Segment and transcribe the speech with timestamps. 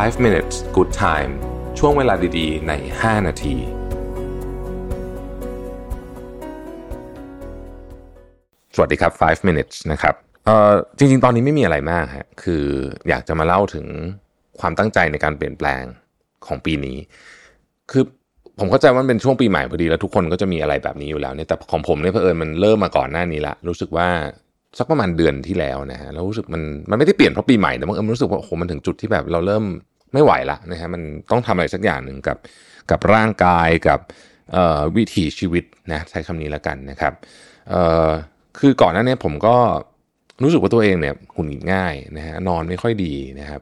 [0.00, 1.32] 5 minutes good time
[1.78, 3.56] ช่วงเวลาดีๆ ใน 5 นาที
[8.74, 10.14] สวัสดีครับ 5 minutes นะครับ
[10.46, 12.64] เอ่อจริงๆ ตอนนี้ไม่มีอะไรมากฮะ คือ
[13.08, 13.86] อยากจะมาเล่าถึง
[14.60, 15.82] ความตั้งใจในการเปลี่ยนแปลง
[16.46, 16.96] ของปีนี้
[17.90, 18.04] คือ
[18.58, 24.08] ผมเข้าใจว่ามันเป็นช่วงปีใหม่พอดีแล้วทุกคนก็จะมีอะไรแบบนี้อยู่แล้วเนี่ยแต่ของผมเนี่ยเผอิญมันเริ่มมาก่อนหน้านี้ละ รู้สึกว่า
[24.78, 29.64] สักประมาณเดือนที่แล้วนะฮะแล้วรู้สึกมันมันไม่ได้เปลี่ยนเพราะปีใหม่แต่บาเอิญมันรู้สึกว่าโอ้โหมันถึงจุดที่แบบเราเริ่ม
[30.12, 32.36] ไม่ไหวละนะฮะมันต้องทำอะไรสักอย่างหนึ่งกับ
[32.90, 34.00] กับร่างกายกับ
[34.96, 37.12] วิถีชีวิตนะใช้คำนี้แล้วกันนะครับ
[38.58, 39.56] คือก่อนหน้านี้ผมก็
[40.42, 43.60] รู้สึกว่าตัวเองเนี่ยหงุดหงิดง่ายนะฮะนอนไม่ค่อยดีนะครับ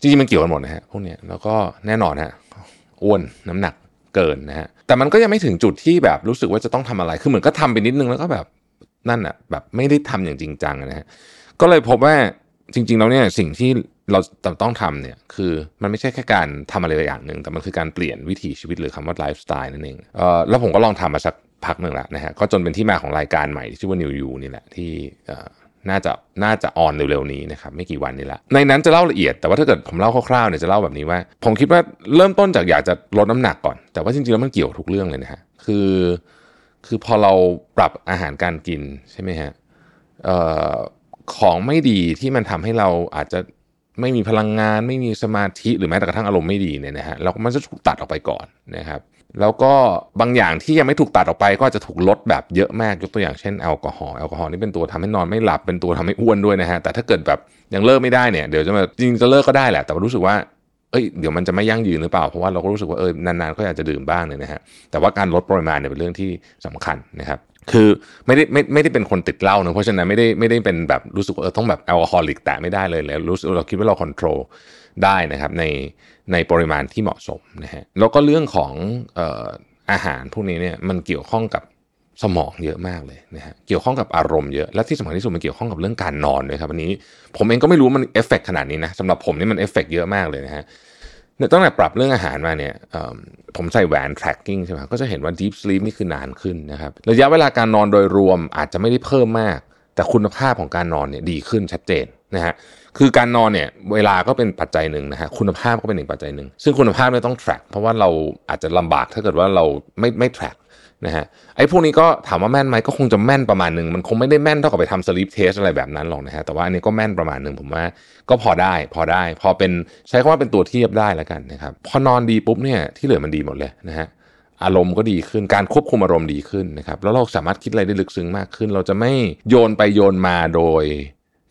[0.00, 1.54] จริงๆมันเกี่ยวกันหมดนะฮะพวกเนี้ยแล้วก็
[1.86, 2.32] แน่นอนฮะ
[3.04, 3.74] อ้วนน้ำหนัก
[4.14, 8.46] เกินนะฮะแต่มันก็ยังไม่ถึงจุดที่แบบรู้สึกว่าจะต้องทำอะไรคือเหมือนก็ทำไปนิดนึงแล้วก็แบบ
[9.08, 11.06] นั่นอะแบบไม่ได้ทำอย่างจริงจังนะฮะ
[11.60, 12.14] ก็เลยพบว่า
[12.74, 13.70] จริงๆแล้วเนี่ยสิ่งที่
[14.12, 14.20] เรา
[14.62, 15.52] ต้องทำเนี่ยคือ
[15.82, 21.34] มันไม่ใช่แค่การทำอะไรอย่างหนึ่งแต่มันคือการเปลี่ยนวิถีชีวิตหรือคำว่าไลฟ์สไตล์นั่นเองเออแล้วผมก็ลองทำมาสัก
[21.66, 24.90] พักหนึ่งแล้วนะฮะก็จนเป็นที่มาของรายการใหม่ที่ชื่อว่า New You นี่แหละที่
[25.90, 26.12] น่าจะ
[26.44, 31.80] น่าจะออนเร็วๆนี้นะครับไม่กี่วันนี้ละในนั้นจะเล่าละเอียดแต่ว่าถ้าเกิดผมเล่าคร่าวๆเนี่ยจะเล่าแบบนี้ว่า ผมคิดว่า
[32.16, 35.88] เริ่มต้นจากอยากจะลดน้ำหนักก่อน แต่ว่าจริงๆแล้วมันเกี่ยวทุกเรื่องเลยนะฮะคือ
[36.86, 37.32] คือพอเรา
[37.76, 39.52] ปรับอาหารการกินใช่ไหมฮะ
[40.28, 40.30] อ
[40.72, 40.74] อ
[41.36, 43.38] ของไม่ดีที่มันทำให้เราอาจจะ
[44.00, 49.00] ไม่มีพลังงาน ไม่มีสมาธิหรือแม้แต่กระทั่งอารมณ์ไม่ดีเนี่ยนะฮะเรามันจะถูกตัดออกไปก่อนนะครับ
[49.40, 49.72] แล้วก็
[50.20, 57.38] บางอย่างที่ยังไม่ถูกตัดออกไป ก็จะถูกลดแบบเยอะมากยกตัวอย่างเช่นแอลกอฮอล์แอลกอฮอล์นี่เป็นตัวทำให้นอนไม่หลับเป็นตัวทำให้อ้วนด้วยนะฮะแต่ถ้าเกิดแบบ
[57.74, 60.34] ยังเลิกไม่ได้เนี่ยเดี๋ยวจะมาจริงจะเลิกก็ได้แหละแต่รู้สึกว่า
[60.90, 66.30] เอ้ยเดี๋ยวมันจะไม่ยั่งยืนหรือเปล่า เพราะว่าเราก็รู้สึกว่าเออนานๆก็อยากจะดื่มบ้างเนี่ยนะฮะแต่ว่าการลดปริมาณเนี่ยเป็นเรื่องที่
[66.66, 67.38] สำคัญนะครับ
[67.72, 67.88] คือ
[68.26, 74.38] ไม่ได้ไม่ไม่ได้เป็นคนติดเหล้านะเพราะฉะนั้นไม่ได้ไม่ได้เป็นแบบรู้สึกว่าเออต้องแบบแอลกอฮอลิกแต่ไม่ได้เลยแล้วรู้สึกเราคิดว่าเราควบคุม
[75.04, 75.64] ได้นะครับใน
[76.32, 78.72] ในปริมาณที่เหมาะสมนะฮะแล้วก็เรื่องของ
[79.14, 79.46] เอ่อ
[79.90, 81.62] อาหารพวกนี้เนี่ยมันเกี่ยวข้องกับ
[82.22, 86.92] สมองเยอะมากเลยนะฮะเกี่ยวข้องกับอารมณ์เยอะและที่สำคัญที่สุดมันเกี่ยวข้องกับเรื่องการนอนด้วยครับวันนี้
[87.36, 90.64] ผมเองก็ไม่รู้มันเอฟเฟกขนาดนี้นะสำหรับผมนี่มันเอฟเฟกเยอะมากเลยนะฮะ
[91.52, 92.74] ตั้งแต่ปรับเรื่องอาหารมาเนี่ย
[93.56, 99.58] ผมใส่แหวน tracking ใช่ไหมก็จะเห็นว่า deep sleep นี่คือนานขึ้นนะครับระยะเวลาการนอนโดยรวมอาจจะไม่ได้เพิ่มมาก
[99.94, 102.54] แต่คุณภาพของการนอนเนี่ยดีขึ้นชัดเจนนะฮะ
[102.98, 108.08] คือการนอนเนี่ยเวลาก็เป็นปัจจัยหนึ่งนะฮะคุณภาพก็เป็นหนึ่งปัจจัยหนึ่งซึ่งคุณภาพไม่ต้อง track เพราะว่าเรา
[108.48, 109.64] อาจจะลำบากถ้าเกิดว่าเรา
[110.00, 110.56] ไม่ไม่ track
[111.06, 111.24] นะฮะ
[111.56, 117.84] ไอ้พวกนี้ก็ถามว่าแม่นไหมก็คงจะแม่นประมาณหนึ่งมันคงไม่ได้แม่นเท่ากับไปทำ sleep test อะไรแบบนั้นหรอกนะฮะแต่ว่าอันนี้ก็แม่นประมาณหนึ่งผมว่า
[118.28, 119.72] ก็พอได้ พอได้ พอเป็น
[120.08, 124.06] ใช้คำว่าเป็นตัวเทียบได้แล้วกันนะครับพอนอนดีปุ๊บเนี่ยที่เหลือมันดีหมดเลยนะฮะ
[124.64, 129.12] อารมณ์ก็ดีขึ้นการควบคุมอารมณ์ดีขึ้นนะครับแล้วเราสามารถคิดอะไรได้ลึกซึ้งมากขึ้น เราจะไม่
[129.48, 130.84] โยนไปโยนมาโดย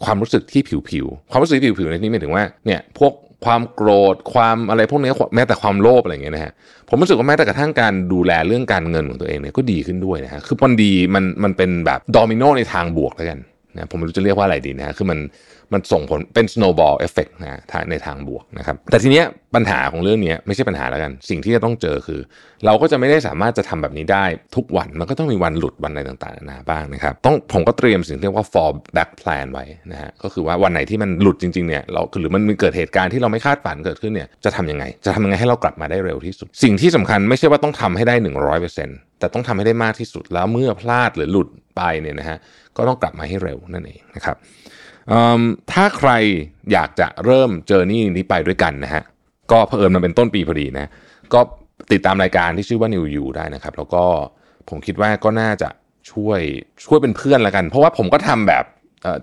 [0.04, 3.14] ความรู้สึกที่ผิวๆ ความรู้สึกผิวๆในที่นี้หมายถึงว่าเนี่ยพวก
[3.46, 6.54] ความโกรธความอะไรพวกนี้แม้แต่ความโลภอะไรอย่างเงี้ยนะฮะ
[6.90, 13.40] ผมรู้สึกว่าแม้แต่กระทั่งการดูแลเรื่องการเงินของตัวเองเนี่ยก็ดีขึ้นด้วยนะฮะคือมันดีมันมันเป็นแบบโดมิโนในทางบวกแล้วกัน
[13.76, 15.20] นะผมไม่รู้จะเรียกว่าอะไรดีนะฮะคือมัน
[15.74, 17.62] มันส่งผลเป็น snowball effect นะ
[17.92, 22.20] ในทางบวกนะครับ แต่ทีเนี้ยปัญหาของเรื่องนี้ไม่ใช่ปัญหาแล้วกัน สิ่งที่จะต้องเจอคือ
[22.66, 24.26] เราก็จะไม่ได้สามารถจะทำแบบนี้ได้
[24.56, 38.16] ทุกวันมันก็ต้องมีวันหลุดวันอะไรต่างๆนานาบ้างนะครับต้องผมก็เตรียมสิ่งที่เรียกว่า fall back plan ไว้นะฮะก็คือว่าวันไหนที่มันหลุดจริงๆเนี่ยเราหรือมันมีเกิดเหตุการณ์ที่เราไม่คาดฝันเกิดขึ้นเนี่ยจะทำยังไง จะทำยังไงให้เรากลับมาได้เร็วที่สุด สิ่งที่สำคัญไม่ใช่ว่าต้องทำให้ได้
[38.68, 42.38] 100%แต่ต้องทำให้ได้มากที่สุดแล้วเมื่อพลาดหรือหลุดไปเนี่ยนะฮะ
[42.78, 44.38] ก็ต้องกลับมาให้เร็วนั่นเองนะครับ
[45.72, 46.12] ถ้าใคร
[46.72, 49.04] อยากจะเริ่มเจอนี่นี้ไปด้วยกันนะฮะ
[49.52, 50.90] ก็เผอิญมันเป็นต้นปีพอดีนะ
[51.34, 51.40] ก็
[51.92, 54.04] ติดตามรายการที่ชื่อว่า New You ได้นะครับ แล้วก็
[54.70, 55.70] ผมคิดว่าก็น่าจะ
[56.12, 56.40] ช่วย
[56.86, 58.64] ช่วยเป็นเพื่อนละกัน เพราะว่าผมก็ทำแบบ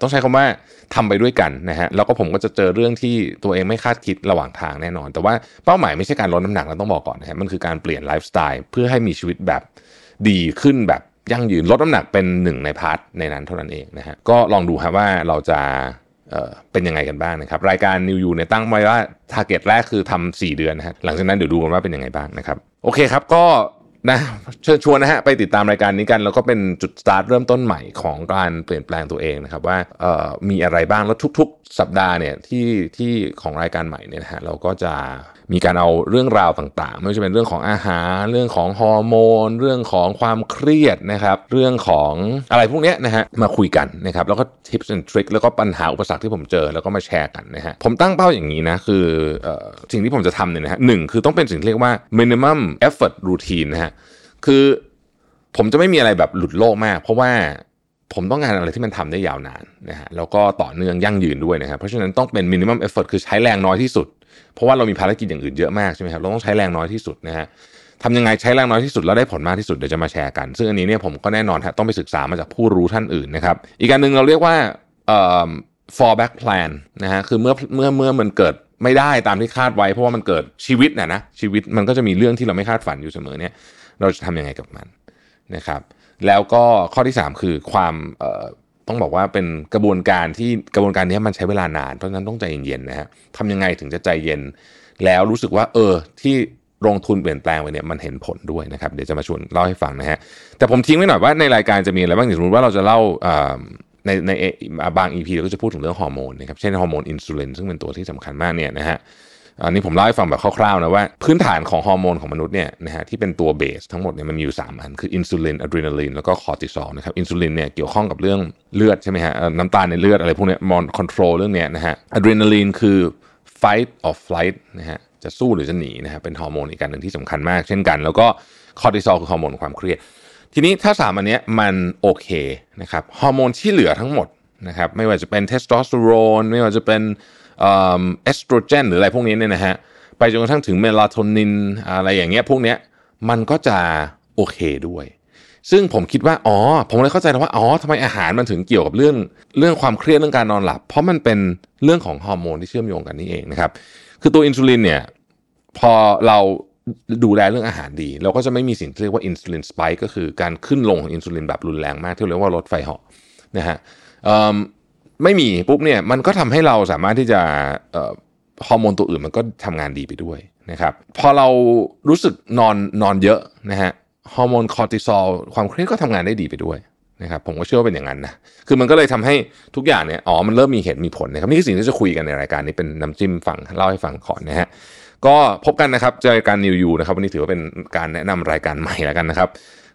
[0.00, 0.46] ต้องใช้คำว่า
[0.94, 3.14] ทำไปด้วยกันนะฮะแล้วก็ผมก็จะเจอเรื่องที่
[3.44, 5.34] ตัวเองไม่คาดคิดระหว่างทางแน่นอน แต่ว่า
[5.64, 9.62] เป้าหมายไม่ใช่การลดน้ำหนักเราต้องบอกก่อนนะฮะมันคือการเปลี่ยนไลฟ์สไตล์เพื่อให้มีชีวิตแบบ
[10.28, 15.60] ดีขึ้นแบบ ยั่งยืนลดน้ำหนักเป็นหนึ่งใน part ในนั้นเท่านั้นเองนะฮะก็ลองดูครับว่าเราจะ
[16.72, 18.98] เป็นยังไงกันบ้างนะครับ รายการ New You เนี่ยตั้งไว้ว่า
[19.32, 23.44] target แรกคือทำ4เดือนนะฮะหลังจากนั้นเดี๋ยวดูกันว่าเป็นยังไงบ้างนะครับ โอเคครับก็
[24.10, 24.18] นะ
[24.62, 29.78] เชิญชวนนะฮะไปติดตามรายการนี้กัน แล้วก็เป็นจุดสตาร์ทเริ่มต้นใหม่ของการเปลี่ยนแปลงตัวเองนะครับ ว่า
[30.50, 32.66] มีอะไรบ้างแล้วทุก ๆ สัปดาห์เนี่ยที่
[32.96, 33.12] ที่
[33.42, 34.94] ของรายการใหม่เนี่ยนะฮะเราก็จะ
[35.52, 42.12] มีการเอาเรื่องราวต่างๆ ไม่ว่าจะเป็นเรื่องของอาหาร เรื่องของฮอร์โมน เรื่องของความเครียดนะครับ เรื่องของ
[42.52, 49.04] อะไรพวกนี้นะฮะ มาคุยกันนะครับ แล้วก็ทิปส์และทริคแล้วก็ปัญหาอุปสรรคที่ผมเจอ แล้วก็มาแชร์กันนะฮะ ผมตั้งเป้าอย่างนี้นะ คือ
[49.46, 49.48] อ
[49.92, 53.92] สิ่งที่ผมจะทำเนี่ยนะฮะหนึ่งคือต้องเป็นสิ่งที่เรียกว่า minimum effort routine นะฮะ
[54.46, 54.64] คือ
[55.56, 57.30] ผมจะไม่มีอะไรแบบหลุดโลกมาก เพราะว่า
[58.14, 64.06] ผมต้องการอะไรที่มันทำได้ยาวนานนะฮะแล้วก็ต่อเนื่องยั่งยืนด้วยนะครับเพราะฉะนั้นต้องเป็น minimum effort คือใช้แรงน้อยที่สุด
[64.54, 67.46] เพราะว่าเรามีภารกิจอย่างอื่นเยอะมากใช่ไหมครับเราต้องใช้แรงน้อยที่สุดนะฮะ
[68.02, 74.54] ทำยังไงใช้แรงน้อยที่สุดแล้วได้ผลมากที่สุดเดี๋ยวจะมาแชร์กัน ซึ่งอันนี้เนี่ยผมก็แน่นอนฮะต้องไปศึกษามาจากผู้รู้ท่านอื่นนะครับอีกการหนึ่งเราเรียกว่า
[75.08, 75.50] เอ่อ
[75.96, 76.70] fallback plan
[77.04, 83.52] นะฮะคือเมื่อเมื่อเมื่อมันเกิดไม่ได้ตามที่คาดไว้ เพราะว่ามันเกิดชีวิตนะนะชีวิตมันก็จะมีเรื่องที่เราไม่คาดฝันอยู่เสมอเนี่ย
[84.00, 84.86] เราจะทำยังไงกับมัน
[85.56, 85.80] นะครับ
[86.26, 86.64] แล้วก็
[86.94, 87.94] ข้อที่ 3 คือความ
[88.88, 94.40] ต้องบอกว่าเป็นกระบวนการที่กระบวนการนี้มันใช้เวลานานเพราะฉะนั้นต้องใจเย็นๆนะฮะทำยังไงถึงจะใจเย็น
[95.04, 95.92] แล้วรู้สึกว่า เออ
[96.22, 96.34] ที่
[96.86, 100.18] ลงทุนเปลี่ยนแปลงไปเนี่ยมันเห็นผลด้วยนะครับ เดี๋ยวจะมาชวนเล่าให้ฟังนะฮะ
[100.58, 102.98] แต่ผมทิ้งไว้หน่อยว่าในรายการจะมีอะไรบ้างสมมติว่าเราจะเล่า
[104.06, 104.32] ในใน
[104.98, 108.98] บาง EP เราก็จะพูดถึงเรื่องฮอร์โมนนะครับเช่นฮอร์โมนอินซูลินซึ่งเป็นตัวที่สำคัญมากเนี่ยนะฮะ
[109.62, 118.40] อันนี้ผมเล่าให้ฟังแบบคร่าวๆนะว่าพื้นฐานของฮอร์โมนของมนุษย์เนี่ยนะฮะที่เป็นตัว base ทั้งหมดเนี่ยมันมีอยู่ 3 อัน คืออินซูลินอะดรีนาลีนแล้วก็คอร์ติซอลนะครับอินซูลินเนี่ยเกี่ยวข้องกับเรื่อง
[118.76, 122.98] เลือดใช่ไหมฮะน้ำตาลในเลือดอะไรพวกนี้มัน control เรื่องเนี้ยนะฮะอะดรีนาลีนคือ
[123.60, 128.26] fight or flight นะฮะจะสู้หรือจะหนีนะฮะเป็นฮอร์โมนอีกการหนึ่งที่สำคัญมาก เช่นกัน แล้วก็
[128.80, 129.98] คอร์ติซอลคือฮอร์โมนความเครียด
[130.54, 132.28] ทีนี้ถ้าสามอันนี้มันโอเค
[132.82, 134.28] นะครับฮอร์โมนที่เหลือทั้งหมด
[134.68, 136.10] นะครับไม่ว่าจะเป็นเทสโทสเตอโร
[136.40, 137.02] นไม่ว่าจะเป็น
[137.60, 139.74] เอสโตรเจนหรืออะไรพวกนี้เนี่ยนะฮะ
[140.18, 141.52] ไปจนกระทั่งถึงเมลาโทนิน
[141.88, 142.76] อะไรอย่างเงี้ยพวกเนี้ย
[143.28, 143.78] มันก็จะ
[144.36, 144.58] โอเค
[144.88, 145.06] ด้วย
[145.70, 146.56] ซึ่งผมคิดว่าอ๋อ
[146.90, 149.16] ผมเลยเข้าใจแล้วว่าอ๋อทำไมอาหารมันถึงเกี่ยวกับเรื่อง
[149.58, 151.38] เรื่องความเครียดเรื่องการนอนหลับ เพราะมันเป็น
[151.84, 153.70] เรื่องของฮอร์โมนที่เชื่อมโยงกันนี่เองนะครับ
[154.22, 155.02] คือตัวอินซูลินเนี่ย
[155.78, 155.92] พอ
[156.26, 156.38] เรา
[157.24, 163.02] ดูแลเรื่องอาหารดี เราก็จะไม่มีสิ่งที่เรียกว่าอินซูลิน spike ก็คือการขึ้นลงของอินซูลินแบบรุนแรงมากที่เรียกว่ารถไฟเหาะ
[163.56, 163.76] นะฮะ
[165.22, 167.40] ไม่มีปุ๊บเนี่ยมันก็ทำให้เราสามารถที่จะ
[168.66, 170.38] ฮอร์โมนตัวอื่นมันก็ทำงานดีไปด้วย
[170.70, 171.48] นะครับพอเรา
[172.08, 173.40] รู้สึกนอนนอนเยอะ
[173.70, 173.92] นะฮะ
[174.34, 176.78] ฮอร์โมนคอร์ติซอลความเครียดก็ทำงานได้ดีไปด้วย
[177.22, 178.32] นะครับผมก็เชื่อว่าเป็นอย่างนั้นนะ
[178.68, 179.34] คือมันก็เลยทำให้
[179.76, 184.68] ทุกอย่างเนี่ยอ๋อมันเริ่มมีเหตุมีผลนะครับนี่คือสิ่งที่จะคุยกันในรายการนี้เป็นน้ำจิ้มฟังเล่าให้ฟังก่อนนะฮะ
[185.26, 187.60] ก็พบกันนะครับเจอการนิวยูนะครับวันนี้ถือว่าเป็น
[187.96, 189.48] การแนะนำรายการใหม่แล้วกันนะครับ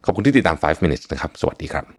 [0.05, 1.98] ขอบคุณที่ติดตาม 5 minutes นะครับ สวัสดีครับ